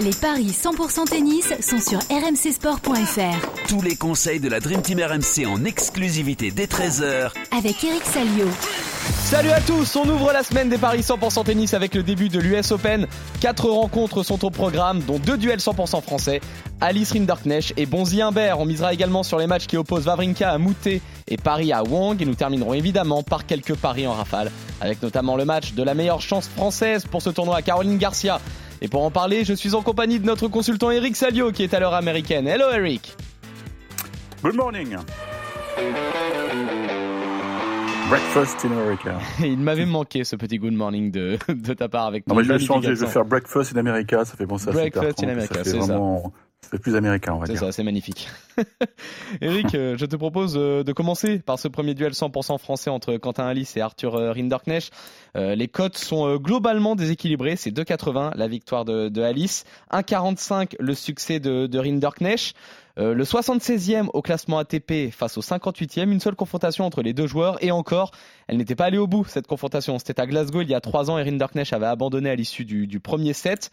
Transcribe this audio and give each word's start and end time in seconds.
Les 0.00 0.10
paris 0.10 0.46
100% 0.46 1.04
tennis 1.04 1.52
sont 1.60 1.78
sur 1.78 1.98
rmcsport.fr. 1.98 3.68
Tous 3.68 3.82
les 3.82 3.94
conseils 3.94 4.40
de 4.40 4.48
la 4.48 4.58
Dream 4.58 4.80
Team 4.80 5.00
RMC 5.00 5.46
en 5.46 5.64
exclusivité 5.64 6.50
dès 6.50 6.64
13h 6.64 7.30
avec 7.56 7.84
Eric 7.84 8.02
Salio. 8.04 8.46
Salut 9.20 9.50
à 9.50 9.60
tous, 9.60 9.96
on 9.96 10.08
ouvre 10.08 10.32
la 10.32 10.42
semaine 10.42 10.70
des 10.70 10.78
paris 10.78 11.00
100% 11.00 11.44
tennis 11.44 11.74
avec 11.74 11.94
le 11.94 12.02
début 12.02 12.30
de 12.30 12.40
l'US 12.40 12.72
Open. 12.72 13.06
Quatre 13.40 13.68
rencontres 13.68 14.22
sont 14.22 14.42
au 14.46 14.50
programme, 14.50 15.00
dont 15.00 15.18
deux 15.18 15.36
duels 15.36 15.58
100% 15.58 16.00
français. 16.00 16.40
Alice 16.80 17.12
Rinderknecht 17.12 17.74
et 17.76 17.84
Bonzi 17.84 18.22
Imbert. 18.22 18.60
On 18.60 18.64
misera 18.64 18.94
également 18.94 19.22
sur 19.22 19.38
les 19.38 19.46
matchs 19.46 19.66
qui 19.66 19.76
opposent 19.76 20.04
Vavrinka 20.04 20.50
à 20.50 20.58
Moutet 20.58 21.02
et 21.28 21.36
Paris 21.36 21.72
à 21.72 21.82
Wang. 21.82 22.20
Et 22.20 22.24
nous 22.24 22.34
terminerons 22.34 22.72
évidemment 22.72 23.22
par 23.22 23.44
quelques 23.44 23.74
paris 23.74 24.06
en 24.06 24.14
rafale, 24.14 24.50
avec 24.80 25.02
notamment 25.02 25.36
le 25.36 25.44
match 25.44 25.74
de 25.74 25.82
la 25.82 25.92
meilleure 25.94 26.22
chance 26.22 26.48
française 26.48 27.04
pour 27.04 27.20
ce 27.20 27.28
tournoi 27.28 27.56
à 27.56 27.62
Caroline 27.62 27.98
Garcia. 27.98 28.40
Et 28.84 28.88
pour 28.88 29.04
en 29.04 29.12
parler, 29.12 29.44
je 29.44 29.52
suis 29.52 29.76
en 29.76 29.82
compagnie 29.82 30.18
de 30.18 30.26
notre 30.26 30.48
consultant 30.48 30.90
Eric 30.90 31.14
Salio 31.14 31.52
qui 31.52 31.62
est 31.62 31.72
à 31.72 31.78
l'heure 31.78 31.94
américaine. 31.94 32.48
Hello 32.48 32.64
Eric. 32.72 33.16
Good 34.42 34.56
morning. 34.56 34.96
Breakfast 38.08 38.64
in 38.64 38.72
America. 38.72 39.20
Il 39.38 39.60
m'avait 39.60 39.86
manqué 39.86 40.24
ce 40.24 40.34
petit 40.34 40.58
good 40.58 40.72
morning 40.72 41.12
de, 41.12 41.38
de 41.48 41.74
ta 41.74 41.88
part 41.88 42.06
avec 42.06 42.26
Non, 42.26 42.34
mais 42.34 42.42
je 42.42 42.52
vais 42.52 42.58
changer, 42.58 42.96
je 42.96 43.04
vais 43.04 43.06
faire 43.06 43.24
Breakfast 43.24 43.72
in 43.76 43.78
America, 43.78 44.24
ça 44.24 44.36
fait 44.36 44.48
penser 44.48 44.70
à 44.70 44.72
Breakfast 44.72 45.22
in 45.22 45.28
America, 45.28 45.60
c'est 45.62 45.80
ça. 45.80 46.00
C'est 46.70 46.78
plus 46.78 46.96
américain, 46.96 47.34
on 47.34 47.38
va 47.38 47.46
dire. 47.46 47.58
C'est 47.58 47.64
ça, 47.66 47.72
c'est 47.72 47.82
magnifique. 47.82 48.28
Eric, 49.42 49.74
euh, 49.74 49.96
je 49.98 50.06
te 50.06 50.16
propose 50.16 50.54
euh, 50.56 50.82
de 50.82 50.92
commencer 50.92 51.38
par 51.38 51.58
ce 51.58 51.68
premier 51.68 51.92
duel 51.94 52.12
100% 52.12 52.58
français 52.58 52.88
entre 52.88 53.16
Quentin 53.18 53.46
Alice 53.46 53.76
et 53.76 53.80
Arthur 53.80 54.14
euh, 54.14 54.32
Rinderknecht. 54.32 54.90
les 55.34 55.68
cotes 55.68 55.98
sont 55.98 56.36
globalement 56.36 56.94
déséquilibrées. 56.94 57.56
C'est 57.56 57.70
2,80 57.70 58.36
la 58.36 58.48
victoire 58.48 58.84
de, 58.84 59.08
de 59.08 59.22
Alice, 59.22 59.64
1,45 59.92 60.76
le 60.78 60.94
succès 60.94 61.40
de, 61.40 61.66
de 61.66 61.78
Rinderknecht. 61.78 62.54
le 62.96 63.24
76e 63.24 64.08
au 64.12 64.22
classement 64.22 64.58
ATP 64.58 65.10
face 65.10 65.36
au 65.36 65.42
58e, 65.42 66.10
une 66.10 66.20
seule 66.20 66.36
confrontation 66.36 66.84
entre 66.84 67.02
les 67.02 67.12
deux 67.12 67.26
joueurs 67.26 67.62
et 67.62 67.70
encore, 67.70 68.12
elle 68.46 68.56
n'était 68.56 68.76
pas 68.76 68.86
allée 68.86 68.98
au 68.98 69.06
bout 69.06 69.24
cette 69.26 69.46
confrontation. 69.46 69.98
C'était 69.98 70.20
à 70.20 70.26
Glasgow 70.26 70.62
il 70.62 70.70
y 70.70 70.74
a 70.74 70.80
trois 70.80 71.10
ans 71.10 71.18
et 71.18 71.22
Rinderknecht 71.22 71.72
avait 71.72 71.86
abandonné 71.86 72.30
à 72.30 72.34
l'issue 72.34 72.64
du, 72.64 72.86
du 72.86 73.00
premier 73.00 73.32
set. 73.32 73.70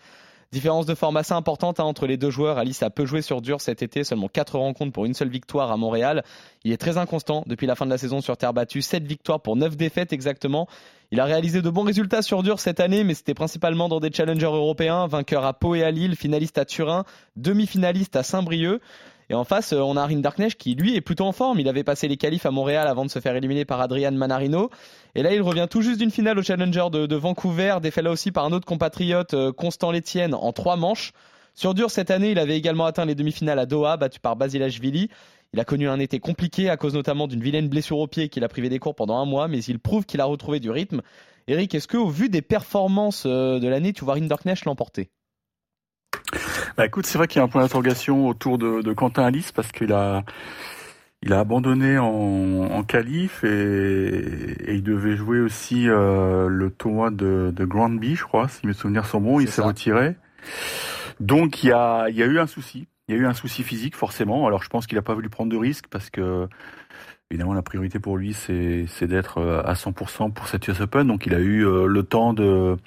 Différence 0.52 0.88
de 0.88 0.96
forme 0.96 1.16
assez 1.18 1.34
importante 1.34 1.80
hein, 1.80 1.84
entre 1.84 2.08
les 2.08 2.18
deux 2.18 2.32
joueurs. 2.32 2.58
Alice 2.58 2.82
a 2.82 2.90
peu 2.90 3.06
joué 3.06 3.22
sur 3.22 3.40
dur 3.40 3.62
cet 3.62 3.84
été, 3.84 4.04
seulement 4.04 4.28
4 4.28 4.58
rencontres 4.58 4.92
pour 4.92 5.06
une 5.06 5.14
seule 5.14 5.30
victoire 5.30 5.72
à 5.72 5.78
Montréal. 5.78 6.24
Il 6.64 6.72
est 6.72 6.78
très 6.78 6.98
inconstant 6.98 7.44
depuis 7.46 7.68
la 7.68 7.76
fin 7.76 7.86
de 7.86 7.92
la 7.92 8.00
saison 8.00 8.20
sur 8.20 8.36
terre 8.36 8.52
battue, 8.52 8.82
7 8.82 9.04
victoires 9.04 9.42
pour 9.42 9.56
9 9.56 9.78
défaites 9.78 10.12
exactement. 10.12 10.68
Il 11.12 11.20
a 11.20 11.26
réalisé 11.26 11.62
de 11.62 11.70
bons 11.70 11.84
résultats 11.84 12.24
sur 12.24 12.42
dur 12.42 12.60
cette 12.60 12.80
année, 12.80 13.04
mais 13.04 13.14
c'était 13.14 13.36
principalement 13.36 13.90
dans 13.90 14.00
des 14.00 14.12
challengers 14.12 14.46
européens, 14.46 15.06
vainqueur 15.06 15.46
à 15.46 15.54
Pau 15.54 15.76
et 15.76 15.84
à 15.84 15.92
Lille, 15.92 16.16
finaliste 16.16 16.58
à 16.58 16.66
Turin, 16.66 17.04
demi-finaliste 17.36 18.16
à 18.16 18.24
Saint-Brieuc. 18.24 18.82
Et 19.30 19.36
en 19.36 19.44
face, 19.44 19.74
euh, 19.74 19.80
on 19.80 19.96
a 19.96 20.06
Rinderknecht 20.06 20.58
qui, 20.58 20.74
lui, 20.74 20.96
est 20.96 21.02
plutôt 21.02 21.26
en 21.26 21.32
forme. 21.32 21.60
Il 21.60 21.70
avait 21.70 21.84
passé 21.84 22.08
les 22.08 22.18
qualifs 22.18 22.48
à 22.48 22.52
Montréal 22.52 22.88
avant 22.88 23.06
de 23.06 23.12
se 23.12 23.20
faire 23.20 23.36
éliminer 23.36 23.66
par 23.66 23.80
Adrian 23.80 24.12
Manarino. 24.12 24.72
Et 25.16 25.24
là, 25.24 25.34
il 25.34 25.42
revient 25.42 25.68
tout 25.70 25.82
juste 25.82 26.00
d'une 26.00 26.12
finale 26.12 26.38
au 26.38 26.44
Challenger 26.44 26.88
de, 26.92 27.16
Vancouver, 27.16 27.78
défait 27.82 28.02
là 28.02 28.12
aussi 28.12 28.32
par 28.32 28.46
un 28.46 28.52
autre 28.52 28.66
compatriote, 28.66 29.34
euh, 29.34 29.52
Constant 29.52 29.92
Létienne, 29.92 30.34
en 30.34 30.52
trois 30.54 30.76
manches. 30.76 31.12
Sur 31.56 31.74
dur, 31.74 31.90
cette 31.90 32.12
année, 32.12 32.32
il 32.32 32.40
avait 32.40 32.58
également 32.58 32.86
atteint 32.86 33.06
les 33.06 33.16
demi-finales 33.16 33.60
à 33.60 33.66
Doha, 33.66 33.98
battu 33.98 34.20
par 34.20 34.36
Basilashvili. 34.36 35.10
Il 35.52 35.60
a 35.60 35.66
connu 35.66 35.90
un 35.90 36.00
été 36.00 36.20
compliqué 36.20 36.70
à 36.70 36.78
cause 36.78 36.94
notamment 36.94 37.28
d'une 37.28 37.42
vilaine 37.42 37.70
blessure 37.70 37.98
au 37.98 38.08
pied 38.08 38.30
qui 38.30 38.40
l'a 38.40 38.48
privé 38.48 38.70
des 38.70 38.78
cours 38.78 38.96
pendant 38.96 39.18
un 39.18 39.26
mois, 39.26 39.48
mais 39.48 39.60
il 39.64 39.80
prouve 39.80 40.06
qu'il 40.06 40.22
a 40.22 40.26
retrouvé 40.26 40.60
du 40.60 40.70
rythme. 40.70 41.02
Eric, 41.48 41.74
est-ce 41.74 41.88
que 41.88 41.98
au 41.98 42.10
vu 42.10 42.30
des 42.30 42.44
performances 42.44 43.24
euh, 43.26 43.60
de 43.60 43.68
l'année, 43.68 43.92
tu 43.92 44.06
vois 44.06 44.14
Rinderknecht 44.14 44.66
l'emporter? 44.66 45.10
Bah 46.78 46.86
écoute, 46.86 47.08
c'est 47.08 47.18
vrai 47.18 47.28
qu'il 47.28 47.40
y 47.40 47.42
a 47.42 47.44
un 47.44 47.48
point 47.48 47.62
d'interrogation 47.62 48.28
autour 48.28 48.58
de, 48.60 48.82
de, 48.82 48.94
Quentin 48.94 49.24
Alice 49.24 49.52
parce 49.52 49.72
qu'il 49.72 49.92
a 49.92 50.24
il 51.22 51.34
a 51.34 51.40
abandonné 51.40 51.98
en, 51.98 52.06
en 52.72 52.84
qualif 52.84 53.44
et, 53.44 53.48
et, 53.48 54.74
il 54.76 54.84
devait 54.84 55.18
jouer 55.18 55.40
aussi 55.42 55.90
euh, 55.90 56.48
le 56.48 56.70
tournoi 56.70 57.12
de, 57.12 57.52
de 57.54 57.66
Granby, 57.66 58.16
je 58.16 58.24
crois, 58.24 58.48
si 58.48 58.66
mes 58.66 58.74
souvenirs 58.74 59.06
sont 59.06 59.20
bons. 59.20 59.40
Il 59.40 59.50
s'est 59.50 59.62
retiré. 59.62 60.16
Donc 61.20 61.64
il 61.64 61.68
y 61.68 61.72
a, 61.74 62.08
il 62.10 62.16
y 62.16 62.24
a 62.24 62.26
eu 62.26 62.40
un 62.40 62.48
souci. 62.48 62.88
Il 63.08 63.16
y 63.16 63.18
a 63.18 63.22
eu 63.22 63.26
un 63.26 63.34
souci 63.34 63.64
physique 63.64 63.96
forcément. 63.96 64.48
Alors 64.48 64.64
je 64.64 64.70
pense 64.70 64.88
qu'il 64.88 64.96
n'a 64.96 65.02
pas 65.02 65.14
voulu 65.14 65.30
prendre 65.30 65.52
de 65.52 65.58
risques 65.58 65.88
parce 65.90 66.10
que 66.10 66.48
évidemment 67.30 67.54
la 67.54 67.62
priorité 67.62 68.00
pour 68.00 68.18
lui 68.18 68.34
c'est 68.34 69.08
d'être 69.08 69.40
euh, 69.40 69.62
à 69.64 69.74
100% 69.74 70.32
pour 70.32 70.48
cette 70.48 70.68
US 70.70 70.80
Open. 70.80 71.08
Donc 71.08 71.26
il 71.26 71.34
a 71.34 71.40
eu 71.40 71.66
euh, 71.66 71.86
le 71.86 72.04
temps 72.04 72.34
de 72.34 72.78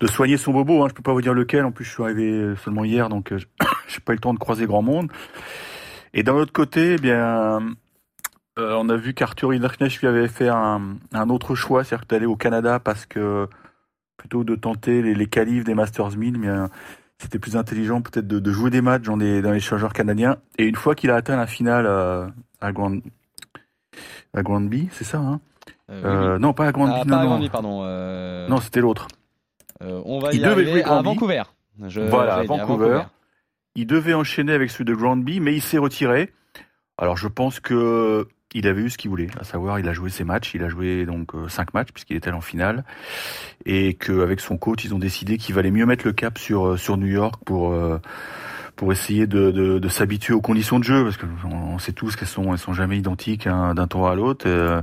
de 0.00 0.06
soigner 0.06 0.36
son 0.36 0.52
bobo. 0.52 0.84
Hein. 0.84 0.88
Je 0.90 0.94
peux 0.94 1.02
pas 1.02 1.12
vous 1.12 1.22
dire 1.22 1.34
lequel. 1.34 1.64
En 1.64 1.72
plus, 1.72 1.84
je 1.84 1.90
suis 1.90 2.02
arrivé 2.02 2.54
seulement 2.62 2.84
hier, 2.84 3.08
donc 3.08 3.32
euh, 3.32 3.38
j'ai 3.88 4.00
pas 4.00 4.12
eu 4.12 4.16
le 4.16 4.20
temps 4.20 4.34
de 4.34 4.38
croiser 4.38 4.66
grand 4.66 4.82
monde. 4.82 5.10
Et 6.14 6.22
d'un 6.22 6.34
autre 6.34 6.52
côté, 6.52 6.94
eh 6.94 6.96
bien, 6.96 7.60
euh, 8.58 8.74
on 8.76 8.88
a 8.88 8.96
vu 8.96 9.14
qu'Arthur 9.14 9.52
Hinderknecht 9.52 10.00
lui 10.00 10.08
avait 10.08 10.28
fait 10.28 10.48
un, 10.48 10.96
un 11.12 11.30
autre 11.30 11.54
choix, 11.54 11.84
c'est-à-dire 11.84 12.06
d'aller 12.08 12.26
au 12.26 12.36
Canada 12.36 12.80
parce 12.80 13.06
que 13.06 13.48
plutôt 14.16 14.42
de 14.42 14.56
tenter 14.56 15.00
les, 15.02 15.14
les 15.14 15.26
qualifs 15.26 15.64
des 15.64 15.74
Masters 15.74 16.16
1000, 16.16 16.38
bien, 16.38 16.70
c'était 17.18 17.38
plus 17.38 17.56
intelligent 17.56 18.02
peut-être 18.02 18.26
de, 18.26 18.40
de, 18.40 18.52
jouer 18.52 18.70
des 18.70 18.80
matchs 18.80 19.02
dans 19.02 19.16
les, 19.16 19.42
dans 19.42 19.52
les 19.52 19.60
changeurs 19.60 19.92
canadiens. 19.92 20.38
Et 20.56 20.64
une 20.66 20.74
fois 20.74 20.94
qu'il 20.94 21.10
a 21.10 21.14
atteint 21.16 21.36
la 21.36 21.46
finale 21.46 21.86
euh, 21.86 22.26
à 22.60 22.72
Grand 22.72 22.98
à 24.34 24.42
Grandby, 24.42 24.88
c'est 24.92 25.04
ça, 25.04 25.18
hein? 25.18 25.40
Euh, 25.90 26.38
Non, 26.38 26.52
pas 26.52 26.66
à 26.66 26.72
Grandby, 26.72 26.92
ah, 26.94 27.04
non, 27.04 27.16
pas 27.16 27.22
à 27.22 27.24
Grandby, 27.26 27.48
pardon. 27.48 27.82
Non, 28.48 28.60
c'était 28.60 28.80
l'autre. 28.80 29.08
On 29.80 30.18
va 30.18 30.32
y 30.32 30.44
arriver 30.44 30.82
à 30.82 31.00
Vancouver. 31.00 31.42
voilà, 31.78 32.34
à 32.34 32.42
Vancouver. 32.42 33.02
Il 33.78 33.86
devait 33.86 34.14
enchaîner 34.14 34.52
avec 34.52 34.70
celui 34.70 34.86
de 34.86 34.94
Grandby, 34.94 35.38
mais 35.38 35.54
il 35.54 35.62
s'est 35.62 35.78
retiré. 35.78 36.32
Alors 36.98 37.16
je 37.16 37.28
pense 37.28 37.60
que 37.60 38.26
il 38.54 38.66
avait 38.66 38.82
eu 38.82 38.90
ce 38.90 38.98
qu'il 38.98 39.08
voulait, 39.10 39.28
à 39.38 39.44
savoir 39.44 39.78
il 39.78 39.88
a 39.88 39.92
joué 39.92 40.10
ses 40.10 40.24
matchs, 40.24 40.54
il 40.54 40.64
a 40.64 40.68
joué 40.68 41.06
donc 41.06 41.34
euh, 41.34 41.48
cinq 41.48 41.74
matchs 41.74 41.92
puisqu'il 41.92 42.16
était 42.16 42.32
en 42.32 42.40
finale, 42.40 42.82
et 43.66 43.94
qu'avec 43.94 44.40
son 44.40 44.56
coach 44.56 44.84
ils 44.84 44.94
ont 44.94 44.98
décidé 44.98 45.36
qu'il 45.36 45.54
valait 45.54 45.70
mieux 45.70 45.86
mettre 45.86 46.06
le 46.06 46.12
cap 46.12 46.38
sur 46.38 46.66
euh, 46.66 46.76
sur 46.76 46.96
New 46.96 47.06
York 47.06 47.36
pour 47.44 47.72
pour 48.78 48.92
essayer 48.92 49.26
de, 49.26 49.50
de, 49.50 49.88
s'habituer 49.88 50.34
aux 50.34 50.40
conditions 50.40 50.78
de 50.78 50.84
jeu, 50.84 51.02
parce 51.02 51.16
que 51.16 51.26
on 51.44 51.80
sait 51.80 51.92
tous 51.92 52.14
qu'elles 52.14 52.28
sont, 52.28 52.52
elles 52.52 52.60
sont 52.60 52.72
jamais 52.72 52.96
identiques 52.96 53.48
hein, 53.48 53.74
d'un 53.74 53.88
tour 53.88 54.08
à 54.08 54.14
l'autre. 54.14 54.46
Euh, 54.46 54.80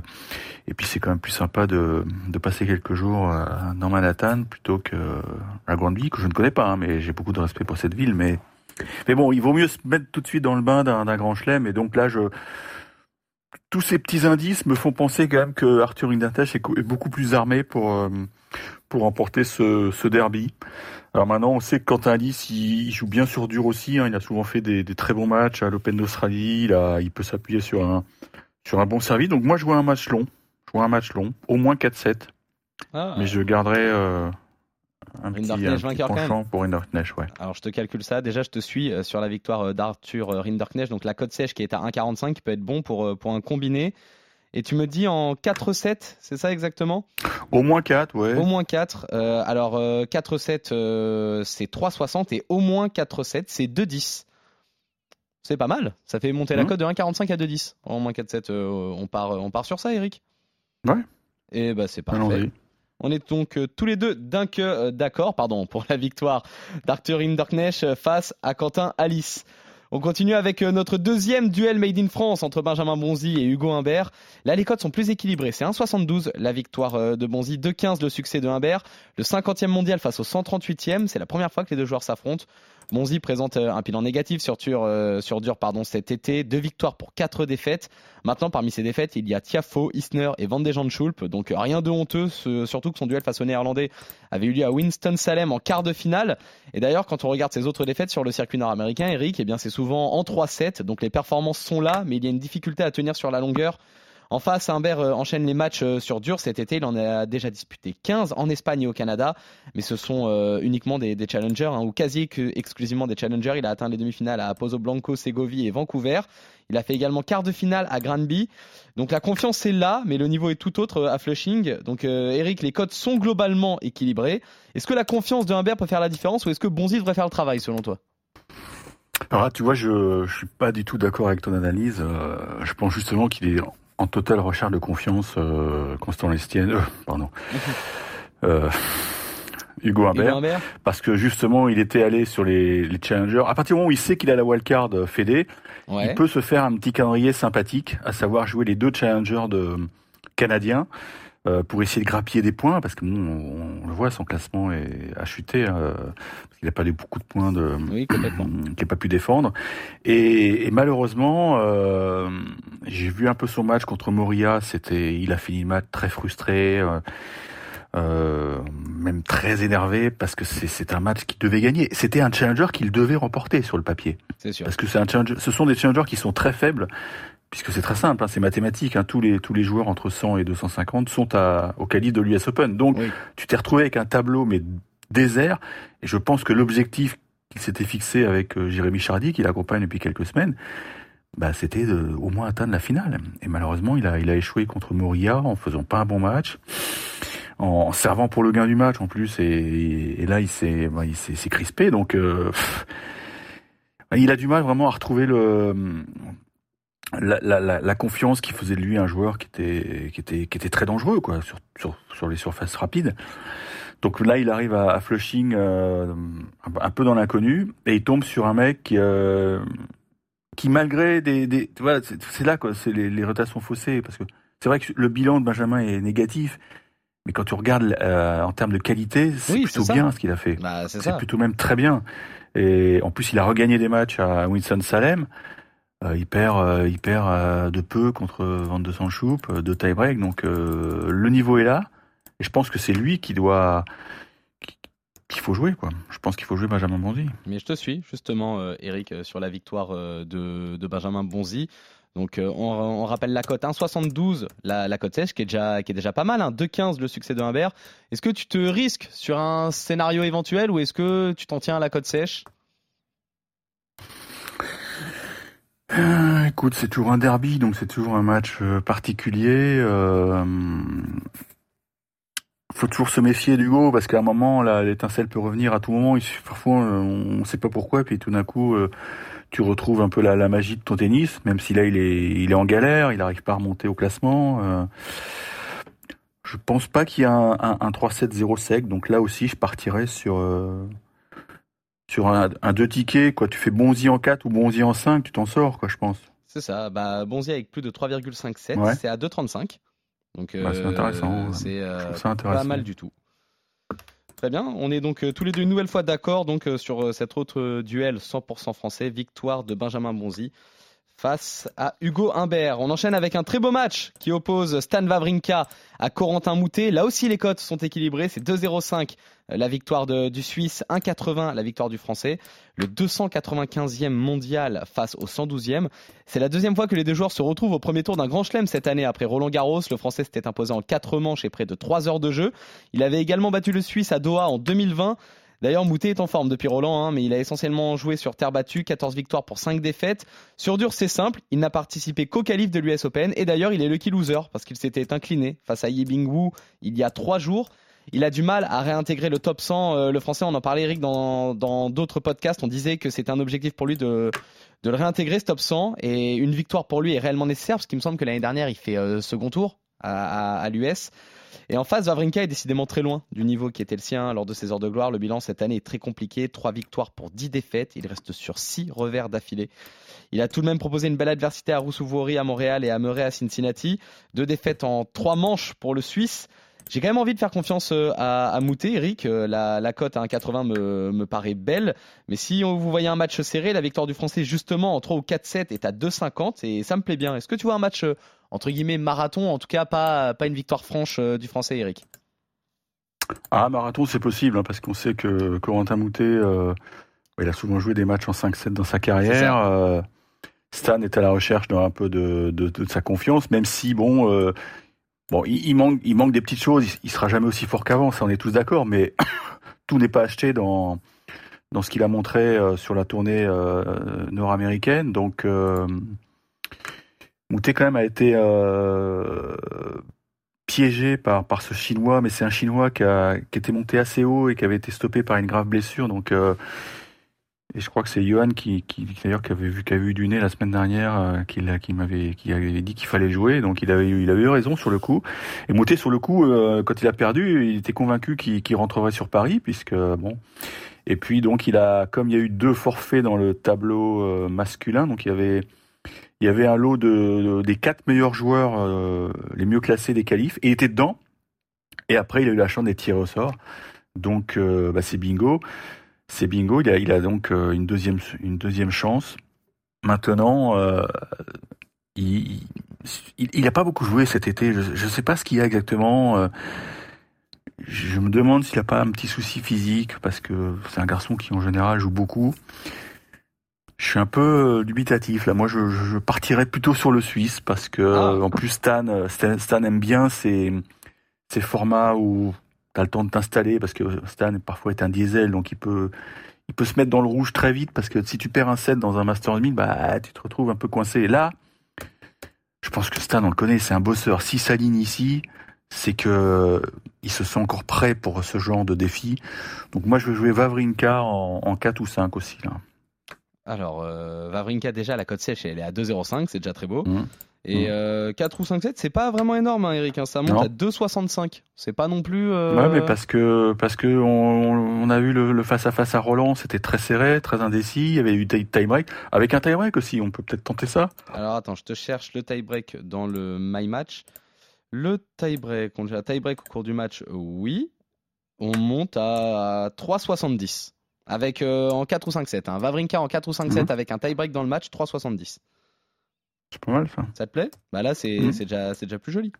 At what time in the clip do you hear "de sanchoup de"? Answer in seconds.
238.80-239.74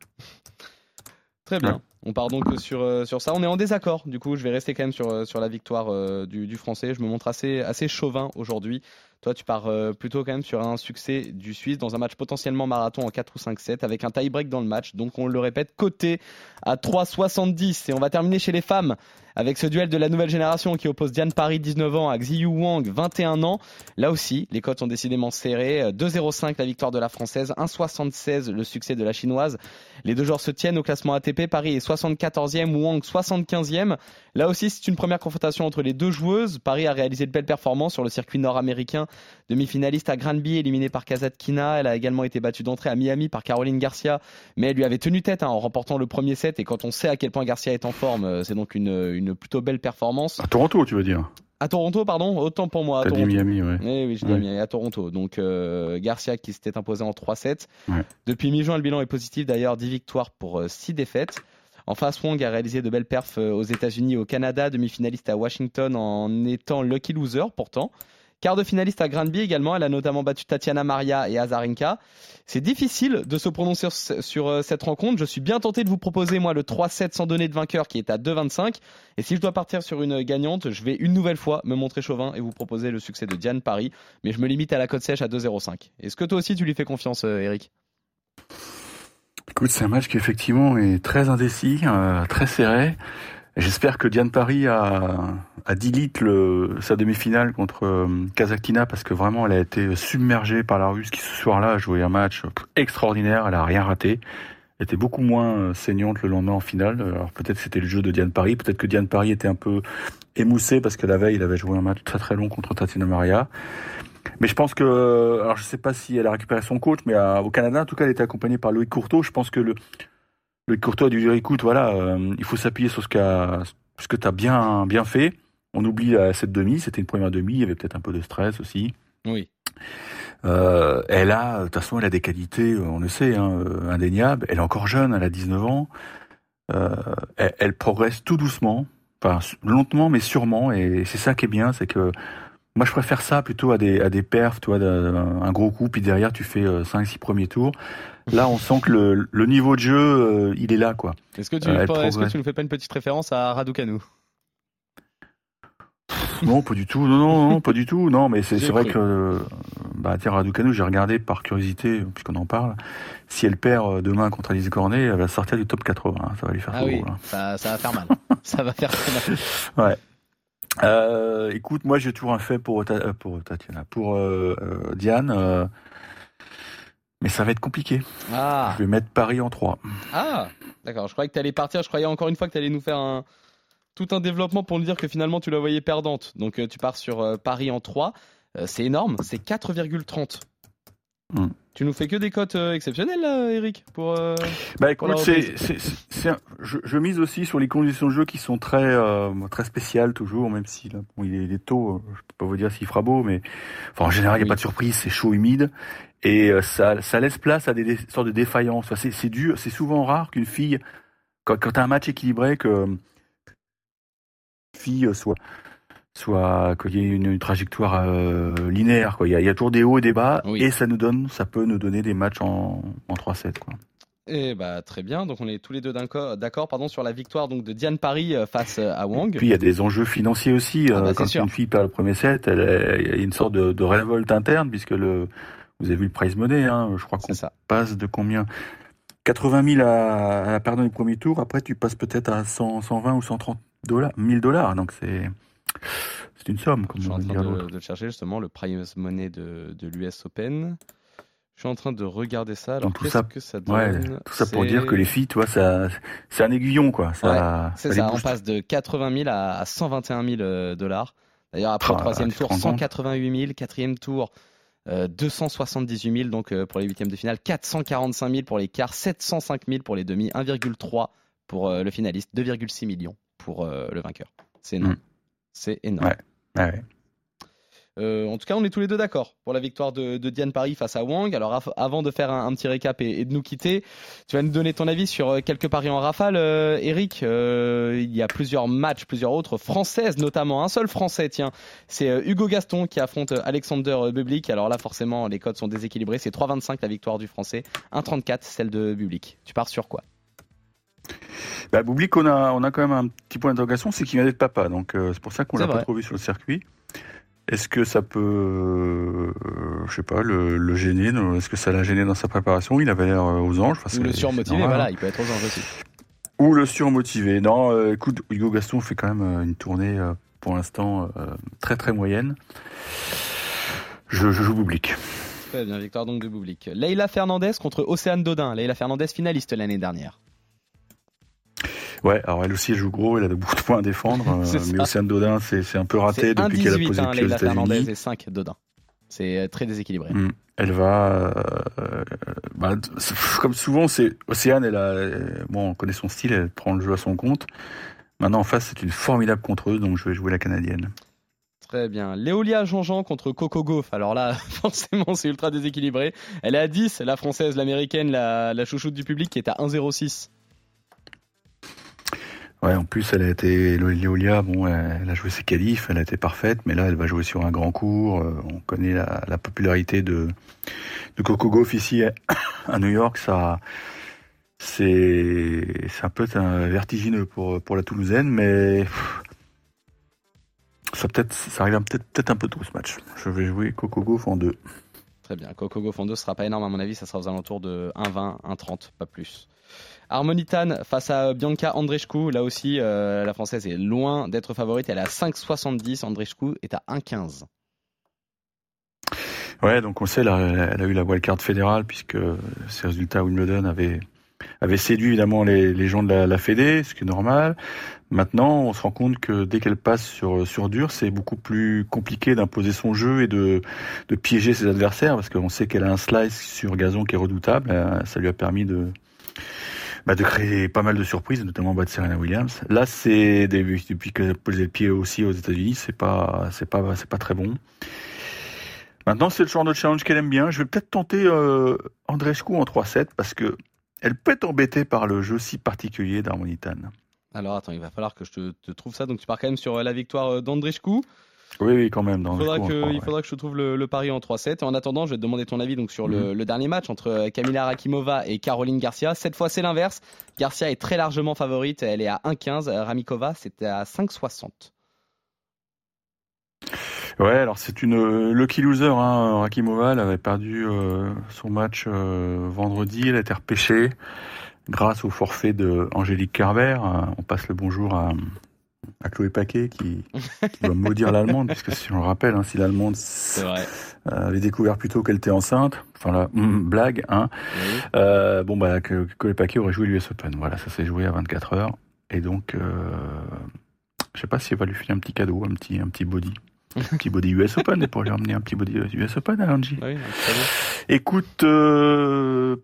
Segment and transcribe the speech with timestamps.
[1.44, 1.80] Très bien.
[2.08, 3.32] On part donc sur, euh, sur ça.
[3.34, 4.04] On est en désaccord.
[4.06, 6.94] Du coup, je vais rester quand même sur, euh, sur la victoire euh, du, français.
[6.94, 8.80] Je me montre assez, assez chauvin aujourd'hui.
[9.22, 12.68] Toi, tu pars plutôt quand même sur un succès du Suisse dans un match potentiellement
[12.68, 14.94] marathon en 4 ou 5-7 avec un tie-break dans le match.
[14.94, 16.20] Donc, on le répète, côté
[16.62, 17.90] à 3,70.
[17.90, 18.94] Et on va terminer chez les femmes
[19.36, 22.46] avec ce duel de la nouvelle génération qui oppose Diane Paris 19 ans à Xiyu
[22.46, 23.58] Wang 21 ans.
[23.96, 25.92] Là aussi, les cotes sont décidément serrées.
[25.92, 29.58] 2,05 la victoire de la française, 1,76 le succès de la chinoise.
[30.04, 31.46] Les deux joueurs se tiennent au classement ATP.
[31.48, 33.97] Paris est 74e, Wang 75e.
[34.35, 36.59] Là aussi, c'est une première confrontation entre les deux joueuses.
[36.59, 39.07] Paris a réalisé de belles performances sur le circuit nord-américain.
[39.49, 41.81] Demi-finaliste à Granby, éliminée par Kazatkina.
[41.81, 44.21] Elle a également été battue d'entrée à Miami par Caroline Garcia,
[44.57, 46.61] mais elle lui avait tenu tête hein, en remportant le premier set.
[46.61, 48.87] Et quand on sait à quel point Garcia est en forme, euh, c'est donc une
[49.15, 50.41] une plutôt belle performance.
[50.41, 51.31] À Toronto, tu veux dire?
[51.59, 53.00] À Toronto, pardon, autant pour moi.
[53.00, 53.26] À Toronto.
[53.26, 53.79] dit Miami, ouais.
[53.83, 55.11] Eh oui, je dis Miami, à Toronto.
[55.11, 57.67] Donc euh, Garcia qui s'était imposé en 3-7.
[58.26, 59.47] Depuis mi-juin, le bilan est positif.
[59.47, 61.41] D'ailleurs, 10 victoires pour 6 euh, défaites.
[61.87, 65.37] En face, Wong a réalisé de belles perfs euh, aux États-Unis, au Canada, demi-finaliste à
[65.37, 67.93] Washington en étant lucky loser pourtant.
[68.43, 71.99] Quart de finaliste à Granby également, elle a notamment battu Tatiana Maria et Azarenka.
[72.45, 75.19] C'est difficile de se prononcer sur euh, cette rencontre.
[75.19, 77.99] Je suis bien tenté de vous proposer moi le 3-7 sans donner de vainqueur qui
[77.99, 78.76] est à 2,25.
[79.16, 82.02] Et si je dois partir sur une gagnante, je vais une nouvelle fois me montrer
[82.02, 83.90] chauvin et vous proposer le succès de Diane Paris.
[84.23, 85.90] Mais je me limite à la cote sèche à 2,05.
[86.00, 87.71] Est-ce que toi aussi tu lui fais confiance, euh, Eric?
[89.50, 92.97] Écoute, c'est un match qui effectivement est très indécis, euh, très serré.
[93.57, 95.19] J'espère que Diane Paris a,
[95.65, 95.75] a
[96.21, 101.11] le, sa demi-finale contre euh, parce que vraiment elle a été submergée par la Russe
[101.11, 102.43] qui ce soir-là a joué un match
[102.76, 104.21] extraordinaire, elle a rien raté.
[104.79, 107.00] Elle était beaucoup moins euh, saignante le lendemain en finale.
[107.00, 109.81] Alors peut-être c'était le jeu de Diane Paris, peut-être que Diane Paris était un peu
[110.35, 113.07] émoussée parce que la veille il avait joué un match très très long contre Tatiana
[113.07, 113.49] Maria.
[114.40, 117.14] Mais je pense que, alors je sais pas si elle a récupéré son coach, mais
[117.14, 119.23] euh, au Canada en tout cas elle était accompagnée par Loïc Courteau.
[119.23, 119.75] Je pense que le
[120.68, 124.26] le Courtois a dû dire écoute, voilà, euh, il faut s'appuyer sur ce, que tu
[124.26, 125.33] as bien, bien fait.
[125.75, 128.21] On oublie cette demi, c'était une première demi, il y avait peut-être un peu de
[128.21, 128.92] stress aussi.
[129.25, 129.49] Oui.
[130.45, 134.47] Euh, elle a, de toute façon, elle a des qualités, on le sait, hein, indéniables.
[134.49, 135.88] Elle est encore jeune, elle a 19 ans.
[137.37, 138.87] elle, progresse tout doucement,
[139.23, 142.11] enfin lentement mais sûrement, et c'est ça qui est bien, c'est que
[142.76, 146.00] moi, je préfère ça plutôt à des, à des perfs, toi, un gros coup, puis
[146.00, 147.73] derrière, tu fais 5-6 premiers tours.
[148.33, 151.14] Là, on sent que le, le niveau de jeu, il est là, quoi.
[151.38, 153.99] Est-ce que tu, est que tu nous fais pas une petite référence à Raducanu?
[156.42, 157.06] Non, pas du tout.
[157.06, 158.11] Non, non, non, pas du tout.
[158.11, 159.38] Non, mais c'est vrai que,
[159.95, 162.75] bah, tiens, Raducanu, j'ai regardé par curiosité, puisqu'on en parle.
[163.28, 166.16] Si elle perd euh, demain contre Alice Cornet, elle va sortir du top 80.
[166.18, 166.33] Hein.
[166.40, 167.16] Ça va lui faire ah oui, hein.
[167.23, 168.06] ça, ça, va faire mal.
[168.42, 169.38] ça va faire très mal.
[169.88, 169.97] Ouais.
[170.83, 175.71] Euh, écoute, moi j'ai toujours un fait pour, euh, pour Tatiana, pour euh, euh, Diane,
[177.23, 178.02] mais ça va être compliqué.
[178.33, 178.75] Ah.
[178.76, 179.78] Je vais mettre Paris en 3.
[180.12, 180.49] Ah,
[180.85, 181.09] d'accord.
[181.09, 181.83] Je croyais que tu allais partir.
[181.83, 183.25] Je croyais encore une fois que tu allais nous faire un,
[183.95, 186.33] tout un développement pour nous dire que finalement tu la voyais perdante.
[186.37, 188.12] Donc tu pars sur Paris en 3.
[188.59, 190.40] Euh, c'est énorme, c'est 4,30.
[191.33, 191.49] Hmm.
[191.75, 194.14] Tu nous fais que des cotes exceptionnelles là, Eric pour,
[194.80, 195.54] Bah écoute, c'est,
[196.61, 198.97] je, je, mise aussi sur les conditions de jeu qui sont très
[199.50, 202.71] très spéciales toujours, même si là, bon, il est, tôt, je peux pas vous dire
[202.71, 203.42] s'il fera beau, mais
[203.92, 205.71] enfin en général il n'y a pas de surprise, c'est chaud, humide
[206.23, 208.95] et ça, ça laisse place à des, sortes de défaillances.
[208.95, 210.78] c'est, c'est dur, c'est souvent rare qu'une fille
[211.45, 212.87] quand, quand tu as un match équilibré que
[214.76, 215.37] fille soit
[216.16, 219.16] soit qu'il y ait une, trajectoire euh, linéaire.
[219.16, 219.28] Quoi.
[219.28, 220.96] Il, y a, il y a toujours des hauts et des bas, et ça nous
[220.96, 223.58] donne, ça peut nous donner des matchs en, en 3-7.
[223.58, 223.75] Quoi.
[224.28, 227.12] Et eh bah très bien, donc on est tous les deux d'accord pardon sur la
[227.12, 229.37] victoire donc de Diane Paris euh, face euh, à Wang.
[229.37, 230.88] Puis il y a des enjeux financiers aussi.
[230.92, 233.73] Ah bah, quand une fille perd le premier set, il y a une sorte de,
[233.73, 235.28] de, révolte interne puisque le
[235.78, 237.35] vous avez vu le prize money, hein, je crois qu'on
[237.68, 238.46] passe de combien?
[239.23, 241.38] 80 000 à, à perdre du premier tour.
[241.38, 244.75] Après tu passes peut-être à 100, 120 ou 130 dollars, 1000 dollars.
[244.75, 245.30] Donc c'est
[246.37, 246.87] c'est une somme.
[246.87, 250.25] Comme je suis en train de, de, chercher justement le prize money de, de l'US
[250.26, 250.76] Open.
[251.56, 252.76] Je suis en train de regarder ça.
[252.76, 255.88] Alors, qu'est-ce que ça donne ouais, Tout ça pour dire que les filles, toi, ça,
[256.28, 257.14] c'est un aiguillon, quoi.
[257.14, 258.11] Ça, c'est ça.
[258.12, 261.14] On passe de 80 000 à 121 000 euh, dollars.
[261.54, 263.52] D'ailleurs, après le ah, troisième tour, 188 000.
[263.54, 264.32] Quatrième tour,
[264.87, 268.92] 278 euh, 000 donc euh, pour les huitièmes de finale, 445 000 pour les quarts,
[268.92, 271.06] 705 000 pour les demi, 1,3
[271.46, 274.30] pour le finaliste, 2,6 millions pour le vainqueur.
[274.61, 274.94] C'est énorme.
[274.94, 275.15] Mm.
[275.56, 276.12] C'est énorme.
[277.98, 280.52] Euh, en tout cas, on est tous les deux d'accord pour la victoire de, Diane
[280.52, 281.34] Paris face à Wang.
[281.34, 283.82] Alors, avant de faire un, petit récap et, de nous quitter,
[284.28, 287.23] tu vas nous donner ton avis sur euh, quelques paris en rafale, Eric.
[287.23, 291.30] il y a plusieurs matchs, plusieurs autres françaises, notamment un seul français.
[291.30, 291.52] Tiens,
[291.88, 294.50] c'est Hugo Gaston qui affronte Alexander Bublik.
[294.50, 296.19] Alors là, forcément, les codes sont déséquilibrés.
[296.19, 299.38] C'est 3,25 la victoire du français, 1,34 celle de Bublik.
[299.47, 300.02] Tu pars sur quoi?
[301.73, 304.25] Bah, Boublik, on a, on a quand même un petit point d'interrogation, c'est qu'il vient
[304.25, 304.69] d'être papa.
[304.69, 306.63] Donc euh, c'est pour ça qu'on l'a pas trouvé sur le circuit.
[307.49, 309.33] Est-ce que ça peut, euh,
[309.87, 312.81] je sais pas, le, gêner Est-ce que ça l'a gêné dans sa préparation?
[312.81, 313.79] Il avait l'air euh, aux anges.
[313.99, 315.61] Ou le surmotivé, voilà, il peut être aux anges aussi.
[316.39, 317.41] Ou le surmotivé.
[317.41, 319.99] Non, écoute, Hugo Gaston fait quand même une tournée
[320.41, 321.09] pour l'instant
[321.61, 322.35] très très moyenne.
[324.09, 324.95] Je, je joue Boublik.
[325.50, 326.69] Très bien, victoire donc de Boublik.
[326.75, 328.55] Leila Fernandez contre Océane Dodin.
[328.55, 330.19] Leila Fernandez finaliste l'année dernière.
[332.06, 334.60] Ouais, alors elle aussi elle joue gros, elle a beaucoup de points à défendre, euh,
[334.73, 337.90] mais Océane Dodin c'est un peu raté depuis qu'elle a posé hein, pied aux Fernandez
[337.90, 338.54] et 5 Dodin.
[339.08, 340.12] C'est euh, très déséquilibré.
[340.12, 340.30] Mm.
[340.56, 341.32] Elle va,
[341.78, 342.04] euh,
[342.54, 342.76] bah,
[343.40, 344.64] comme souvent, c'est Océane.
[344.64, 344.95] Elle a,
[345.49, 347.47] bon, on connaît son style, elle prend le jeu à son compte.
[348.21, 350.90] Maintenant en face, c'est une formidable contreuse, donc je vais jouer la canadienne.
[351.69, 352.14] Très bien.
[352.14, 353.92] Léolia Jean-Jean contre Coco Gauff.
[353.92, 356.14] Alors là, forcément, c'est ultra déséquilibré.
[356.42, 359.54] Elle est à 10, la française, l'américaine, la, la chouchoute du public qui est à
[359.58, 360.30] 1,06.
[362.62, 366.02] Ouais, en plus, elle a été, Léolia, bon, elle a joué ses qualifs, elle a
[366.02, 368.23] été parfaite, mais là, elle va jouer sur un grand cours.
[368.23, 370.28] Euh, on connaît la, popularité de,
[371.16, 372.02] de Coco Gauff ici
[372.66, 373.19] à New York.
[373.19, 373.60] Ça,
[374.58, 375.66] c'est,
[376.02, 378.86] un peu vertigineux pour, pour la Toulousaine, mais
[380.95, 382.97] ça peut-être, ça arrive peut-être, peut-être un peu tôt ce match.
[383.16, 384.56] Je vais jouer Coco Gauff en deux.
[385.23, 385.52] Très bien.
[385.54, 387.92] Coco Gauff en deux sera pas énorme à mon avis, ça sera aux alentours de
[387.97, 389.49] 1,20, 1,30, pas plus.
[390.09, 392.31] Harmonitane face à Bianca Andreescu.
[392.31, 394.89] Là aussi, euh, la française est loin d'être favorite.
[394.89, 396.05] Elle est à 5,70.
[396.05, 397.45] Andreescu est à 1,15.
[399.63, 402.19] Ouais, donc on sait, elle a, eu la wildcard fédérale puisque
[402.69, 404.00] ses résultats à Wimbledon avaient,
[404.76, 407.57] séduit évidemment les, gens de la, la Fédé, ce qui est normal.
[408.11, 411.87] Maintenant, on se rend compte que dès qu'elle passe sur, sur dur, c'est beaucoup plus
[411.89, 413.63] compliqué d'imposer son jeu et de,
[414.09, 417.19] de piéger ses adversaires parce qu'on sait qu'elle a un slice sur gazon qui est
[417.19, 417.71] redoutable.
[417.71, 418.93] Euh, ça lui a permis de,
[420.06, 422.60] bah, de créer pas mal de surprises, notamment bas de Serena Williams.
[422.68, 427.08] Là, c'est depuis, que posé le pied aussi aux États-Unis, c'est pas, c'est pas, c'est
[427.08, 427.54] pas très bon.
[429.06, 430.50] Maintenant, c'est le genre de challenge qu'elle aime bien.
[430.50, 431.76] Je vais peut-être tenter euh,
[432.08, 433.56] Andrescu en 3-7 parce que
[434.00, 436.90] elle peut être embêtée par le jeu si particulier d'Harmonitane.
[437.34, 439.06] Alors attends, il va falloir que je te, trouve ça.
[439.06, 441.02] Donc tu pars quand même sur la victoire d'Andrichkou.
[441.61, 442.28] Oui, oui, quand même.
[442.30, 444.59] il faudra, que, il faudra que je trouve le, pari en 3-7.
[444.61, 446.45] Et en attendant, je vais te demander ton avis donc, sur le, mhm.
[446.45, 449.15] dernier match entre Camila Rakimova et Caroline Garcia.
[449.15, 450.00] Cette fois, c'est l'inverse.
[450.39, 451.82] Garcia est très largement favorite.
[451.82, 452.69] Elle est à 1-15.
[452.69, 454.50] Ramikova, c'était à 5-60.
[457.19, 458.89] Ouais, alors c'est une lucky loser.
[458.89, 459.41] Hein.
[459.41, 463.09] Rakimova, elle avait perdu euh, son match euh, vendredi.
[463.09, 463.91] Elle a été repêchée
[464.69, 466.76] grâce au forfait de Angélique Kerber.
[467.17, 468.13] on passe le bonjour à,
[469.02, 470.04] à Chloé Paquet qui,
[470.52, 472.96] qui doit maudire l'allemande, puisque si on le rappelle, hein, si l'allemande
[474.06, 477.28] avait découvert plutôt qu'elle était enceinte, enfin là, hum, blague, hein,
[477.94, 480.32] euh, bon bah que Chloé Paquet aurait joué l'US Open.
[480.36, 481.76] Voilà, ça s'est joué à 24 heures,
[482.10, 482.60] et donc euh,
[484.14, 486.04] je sais pas si elle va lui filer un petit cadeau, un petit un petit
[486.04, 486.32] body.
[486.76, 489.52] un petit body US Open et pour lui emmener un petit body US Open à
[489.52, 489.78] Angie.
[489.82, 489.96] Oui,
[490.88, 492.56] Écoute, euh,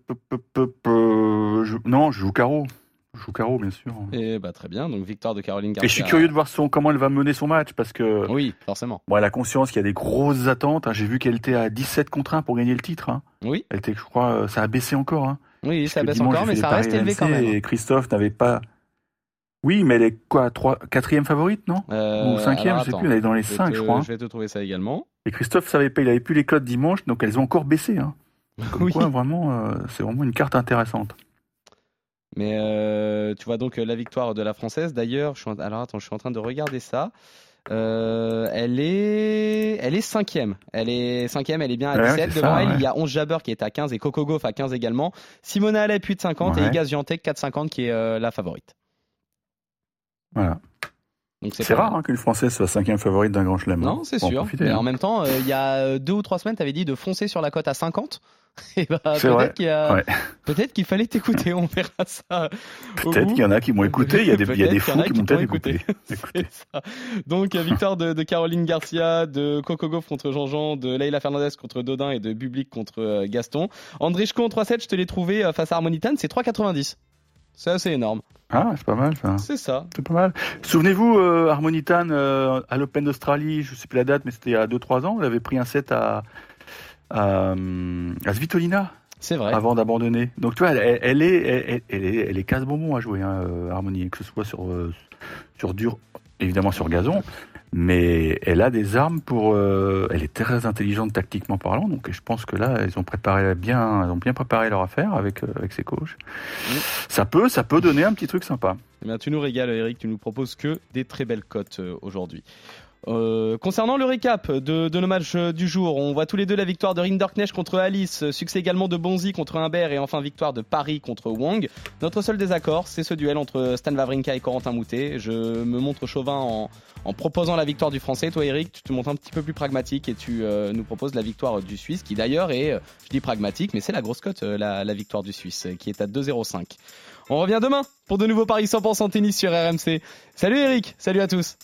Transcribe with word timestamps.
non, 1.85 2.13
je 2.13 2.21
joue 2.21 2.33
carreau. 2.33 2.67
Je 3.15 3.21
joue 3.21 3.33
carreau, 3.33 3.59
bien 3.59 3.71
sûr. 3.71 3.93
Et 4.13 4.39
bah 4.39 4.53
très 4.53 4.69
bien, 4.69 4.89
donc 4.89 5.05
victoire 5.05 5.35
de 5.35 5.43
Caroline 5.43 5.75
Garcia. 5.75 5.85
Et 5.85 5.89
je 5.89 5.93
suis 5.93 6.05
curieux 6.05 6.29
de 6.29 6.33
voir 6.33 6.49
son, 6.49 6.71
comment 6.71 6.91
elle 6.91 6.97
va 6.97 7.11
mener 7.11 7.35
son 7.35 7.47
match 7.47 7.75
parce 7.75 7.93
que. 7.93 8.27
Oui, 8.31 8.55
forcément. 8.65 9.03
Bon, 9.07 9.19
elle 9.19 9.25
a 9.25 9.31
conscience 9.31 9.71
qu'il 9.71 9.77
y 9.77 9.81
a 9.81 9.83
des 9.83 9.93
grosses 9.93 10.47
attentes. 10.47 10.87
Hein. 10.87 10.93
J'ai 10.95 11.05
vu 11.05 11.19
qu'elle 11.19 11.37
était 11.37 11.55
à 11.55 11.69
17 11.69 12.09
contre 12.09 12.33
1 12.35 12.43
pour 12.43 12.57
gagner 12.57 12.73
le 12.73 12.81
titre. 12.81 13.11
Hein. 13.11 13.23
Oui. 13.45 13.67
Elle 13.69 13.79
était, 13.79 13.93
je 13.95 14.03
crois, 14.03 14.33
euh, 14.33 14.49
ça 14.49 14.63
a 14.63 14.67
baissé 14.67 14.97
encore. 14.97 15.29
Hein. 15.29 15.39
Oui, 15.65 15.89
ça 15.89 16.01
a 16.01 16.05
baissé 16.05 16.23
encore, 16.23 16.47
mais 16.47 16.57
ça 16.57 16.71
reste 16.71 16.93
élevé 16.95 17.15
quand 17.15 17.29
même. 17.29 17.45
Et 17.45 17.61
Christophe 17.61 18.11
n'avait 18.11 18.31
pas. 18.31 18.63
Oui, 19.65 19.85
mais 19.85 19.95
elle 19.97 20.03
est 20.03 20.19
quoi, 20.29 20.51
3, 20.51 20.79
quatrième 20.91 21.25
favorite, 21.25 21.69
non? 21.69 21.85
Euh, 21.91 22.35
Ou 22.35 22.39
cinquième, 22.39 22.79
je 22.81 22.91
sais 22.91 22.99
plus, 22.99 23.09
elle 23.09 23.19
est 23.19 23.21
dans 23.21 23.35
les 23.35 23.45
5, 23.45 23.75
je 23.75 23.83
crois. 23.83 24.01
Je 24.01 24.09
vais 24.09 24.19
te 24.19 24.25
trouver 24.25 24.49
ça 24.49 24.63
également. 24.63 25.07
Et 25.25 25.31
Christophe 25.31 25.69
savait 25.69 25.91
pas, 25.91 26.03
il 26.03 26.09
avait 26.09 26.19
plus 26.19 26.35
les 26.35 26.45
codes 26.45 26.65
dimanche, 26.65 27.05
donc 27.07 27.23
elles 27.23 27.39
ont 27.39 27.43
encore 27.43 27.65
baissé. 27.65 27.99
Hein. 27.99 28.15
Comme 28.73 28.83
oui. 28.83 28.93
quoi, 28.93 29.07
vraiment, 29.07 29.53
euh, 29.53 29.75
c'est 29.89 30.03
vraiment 30.03 30.25
une 30.25 30.33
carte 30.33 30.57
intéressante. 30.57 31.15
Mais 32.37 32.57
euh, 32.59 33.35
tu 33.35 33.45
vois 33.45 33.59
donc 33.59 33.79
euh, 33.79 33.85
la 33.85 33.95
victoire 33.95 34.35
de 34.35 34.43
la 34.43 34.55
française. 34.55 34.95
D'ailleurs, 34.95 35.35
je 35.35 35.43
suis 35.43 35.51
alors 35.61 35.83
attends, 35.83 35.99
je 35.99 36.07
suis 36.07 36.15
en 36.15 36.19
train 36.19 36.31
de 36.31 36.39
regarder 36.39 36.81
ça. 36.81 37.13
Euh, 37.71 38.49
elle 38.53 38.81
est, 38.81 39.77
elle 39.81 39.95
est 39.95 40.01
cinquième. 40.01 40.57
Elle 40.73 40.89
est 40.89 41.29
cinquième. 41.29 41.63
Elle 41.63 41.71
est 41.71 41.77
bien 41.77 41.91
à 41.91 42.17
17. 42.17 42.35
Devant 42.35 42.59
elle, 42.59 42.73
il 42.75 42.81
y 42.81 42.87
a 42.87 42.97
11 42.97 43.09
Jabber 43.09 43.39
qui 43.45 43.51
est 43.51 43.63
à 43.63 43.71
15 43.71 43.93
et 43.93 43.99
Coco 43.99 44.25
Gauff 44.25 44.45
à 44.45 44.53
15 44.53 44.73
également. 44.73 45.13
Simona 45.43 45.83
Alep 45.83 46.05
8,50 46.05 46.59
et 46.59 46.67
Iga 46.67 46.85
Giantec 46.85 47.25
4,50 47.25 47.69
qui 47.69 47.85
est 47.85 48.19
la 48.19 48.31
favorite. 48.31 48.75
Voilà. 50.35 50.59
C'est 51.51 51.75
rare 51.75 51.95
hein, 51.95 52.03
qu'une 52.03 52.17
Française 52.17 52.55
soit 52.55 52.69
cinquième 52.69 52.99
favorite 52.99 53.33
d'un 53.33 53.45
grand 53.45 53.59
chelem. 53.59 53.81
Non, 53.81 54.05
c'est 54.05 54.19
sûr. 54.19 54.47
mais 54.61 54.73
en 54.73 54.81
hein. 54.81 54.83
même 54.83 54.99
temps, 54.99 55.25
il 55.25 55.47
y 55.47 55.53
a 55.53 55.99
deux 55.99 56.13
ou 56.13 56.23
trois 56.23 56.39
semaines, 56.39 56.57
tu 56.57 56.63
avais 56.63 56.73
dit 56.73 56.85
de 56.85 56.95
foncer 56.95 57.29
sur 57.29 57.41
la 57.41 57.51
cote 57.51 57.69
à 57.69 57.75
50. 57.75 58.21
Et 58.77 58.87
bah, 58.87 59.01
peut-être 60.45 60.73
qu'il 60.73 60.85
fallait 60.85 61.07
t'écouter, 61.07 61.55
on 61.55 61.67
verra 61.67 62.05
ça. 62.07 62.51
Peut-être 62.97 63.29
qu'il 63.29 63.39
y 63.39 63.45
en 63.45 63.51
a 63.51 63.61
qui 63.61 63.73
m'ont 63.73 63.85
écouté, 63.85 64.21
il 64.21 64.29
y 64.29 64.31
a 64.31 64.37
des, 64.37 64.45
y 64.59 64.65
a 64.65 64.69
des 64.69 64.79
fous 64.79 65.03
qui 65.03 65.13
m'ont 65.13 65.25
peut-être 65.25 65.41
écouté. 65.41 65.81
Donc 67.27 67.55
victoire 67.55 67.97
de, 67.97 68.13
de, 68.13 68.23
Caroline 68.23 68.65
Garcia, 68.65 69.27
de 69.27 69.61
Coco 69.65 69.89
Goff 69.89 70.07
contre 70.07 70.33
Jean-Jean, 70.33 70.77
de 70.77 70.97
Leila 70.97 71.21
Fernandez 71.21 71.49
contre 71.59 71.83
Dodin 71.83 72.11
et 72.11 72.21
de 72.21 72.33
Bublik 72.33 72.71
contre 72.71 73.01
euh, 73.01 73.27
Gaston. 73.29 73.69
André 74.01 74.27
Chko 74.27 74.45
en 74.45 74.49
3-7, 74.49 74.83
je 74.83 74.89
te 74.89 74.97
l'ai 74.97 75.07
trouvé 75.07 75.45
euh, 75.45 75.53
face 75.53 75.73
à 75.73 75.77
Harmonitane, 75.77 76.17
c'est 76.17 76.31
3,90. 76.31 76.97
C'est 77.55 77.71
assez 77.71 77.91
énorme. 77.91 78.23
Ah, 78.51 78.73
c'est 78.77 78.85
pas 78.85 78.95
mal 78.95 79.17
ça. 79.17 79.39
C'est 79.39 79.57
ça. 79.57 79.87
C'est 79.97 80.03
pas 80.03 80.13
mal. 80.15 80.35
Souvenez-vous, 80.63 81.19
euh, 81.19 81.49
Harmonitane, 81.49 82.11
euh, 82.13 82.61
à 82.69 82.77
l'Open 82.77 83.05
d'Australie, 83.05 83.63
je 83.63 83.75
sais 83.75 83.89
plus 83.89 83.97
la 83.97 84.05
date, 84.05 84.23
mais 84.25 84.31
c'était 84.31 84.51
il 84.51 84.53
y 84.55 84.57
a 84.57 84.67
2-3 84.67 85.07
ans, 85.07 85.17
elle 85.19 85.27
avait 85.27 85.41
pris 85.41 85.59
un 85.59 85.65
set 85.65 85.91
à, 85.91 86.23
à, 87.09 87.55
Svitolina. 88.33 88.93
C'est 89.21 89.37
vrai. 89.37 89.55
Avant 89.55 89.77
d'abandonner. 89.77 90.31
Donc, 90.37 90.57
tu 90.57 90.65
vois, 90.65 90.73
elle, 90.73 90.99
elle 91.01 91.23
est, 91.23 91.47
elle, 91.47 91.81
elle, 91.89 92.05
est, 92.05 92.17
elle 92.29 92.39
est 92.39 92.43
casse 92.43 92.65
bonbon 92.65 92.97
à 92.97 93.01
jouer, 93.01 93.23
hein, 93.23 93.45
euh, 93.47 93.71
Harmonie, 93.71 94.11
que 94.11 94.19
ce 94.19 94.25
soit 94.25 94.45
sur, 94.45 94.65
euh, 94.65 94.93
sur 95.57 95.75
dur, 95.75 95.99
évidemment 96.41 96.73
sur 96.73 96.89
gazon, 96.89 97.23
mais 97.73 98.39
elle 98.43 98.61
a 98.61 98.71
des 98.71 98.97
armes 98.97 99.21
pour. 99.21 99.55
Euh, 99.55 100.09
elle 100.11 100.23
est 100.23 100.33
très 100.33 100.67
intelligente 100.67 101.13
tactiquement 101.13 101.59
parlant, 101.59 101.89
donc 101.89 102.11
je 102.11 102.21
pense 102.23 102.45
que 102.45 102.57
là, 102.57 102.77
elles 102.81 102.99
ont 102.99 103.05
préparé 103.05 103.55
bien, 103.55 104.11
ont 104.11 104.17
bien 104.17 104.35
préparé 104.35 104.71
leur 104.71 104.83
affaire 104.83 105.15
avec 105.15 105.43
avec 105.57 105.73
ses 105.73 105.83
coachs. 105.83 106.17
Ça 107.09 107.25
peut, 107.25 107.49
ça 107.49 107.65
peut 107.65 107.81
donner 107.81 108.05
un 108.05 108.13
petit 108.13 108.27
truc 108.27 108.45
sympa. 108.45 108.77
Eh 109.03 109.07
bien, 109.07 109.19
tu 109.19 109.31
nous 109.31 109.41
régales, 109.41 109.71
Eric. 109.71 109.99
Tu 109.99 110.09
nous 110.09 110.19
proposes 110.19 110.55
que 110.55 110.79
des 110.93 111.05
très 111.05 111.25
belles 111.25 111.45
cotes 111.45 111.81
aujourd'hui. 112.03 112.43
Euh, 113.09 113.59
concernant 113.59 113.97
le 113.97 114.05
récap 114.05 114.51
de, 114.53 114.89
de, 114.89 115.01
nos 115.01 115.07
matchs 115.09 115.35
du 115.35 115.67
jour, 115.67 115.97
on 115.97 116.13
voit 116.13 116.27
tous 116.27 116.37
les 116.37 116.47
deux 116.47 116.55
la 116.55 116.65
victoire 116.65 116.95
de 116.95 117.01
Rinderknecht 117.01 117.53
contre 117.53 117.79
Alice, 117.79 118.31
succès 118.31 118.61
également 118.61 118.87
de 118.87 118.97
Bonzi 118.97 119.33
contre 119.33 119.57
Humbert 119.57 119.91
et 119.91 119.99
enfin 119.99 120.21
victoire 120.21 120.53
de 120.53 120.63
Paris 120.63 121.01
contre 121.01 121.31
Wang. 121.33 121.69
Notre 122.01 122.23
seul 122.23 122.39
désaccord, 122.39 122.87
c'est 122.87 123.03
ce 123.03 123.15
duel 123.15 123.39
entre 123.39 123.75
Stan 123.77 123.93
Wawrinka 123.93 124.37
et 124.37 124.41
Corentin 124.41 124.73
Moutet. 124.73 125.19
Je 125.19 125.33
me 125.33 125.81
montre 125.81 126.07
chauvin 126.07 126.37
en, 126.37 126.71
en, 127.05 127.13
proposant 127.13 127.57
la 127.57 127.65
victoire 127.65 127.91
du 127.91 127.99
Français. 127.99 128.31
Toi 128.31 128.45
Eric, 128.45 128.71
tu 128.73 128.83
te 128.83 128.93
montres 128.93 129.09
un 129.09 129.17
petit 129.17 129.33
peu 129.33 129.43
plus 129.43 129.55
pragmatique 129.55 130.09
et 130.09 130.15
tu 130.15 130.45
euh, 130.45 130.73
nous 130.73 130.85
proposes 130.85 131.15
la 131.15 131.23
victoire 131.23 131.61
du 131.61 131.77
Suisse 131.77 132.05
qui 132.05 132.15
d'ailleurs 132.15 132.53
est, 132.53 132.71
euh, 132.71 132.79
je 133.05 133.09
dis 133.09 133.21
pragmatique, 133.21 133.75
mais 133.75 133.81
c'est 133.81 133.93
la 133.93 134.03
grosse 134.03 134.21
cote, 134.21 134.43
la, 134.43 134.85
la 134.85 134.95
victoire 134.95 135.25
du 135.25 135.33
Suisse 135.33 135.67
qui 135.81 135.91
est 135.91 136.01
à 136.01 136.07
2,05. 136.07 136.77
On 137.31 137.39
revient 137.39 137.59
demain 137.61 137.83
pour 138.07 138.19
de 138.19 138.27
nouveaux 138.27 138.47
paris 138.47 138.65
100% 138.65 139.11
tennis 139.11 139.37
sur 139.37 139.51
RMC. 139.51 140.01
Salut 140.37 140.59
Eric, 140.59 140.95
salut 140.99 141.21
à 141.21 141.27
tous. 141.27 141.57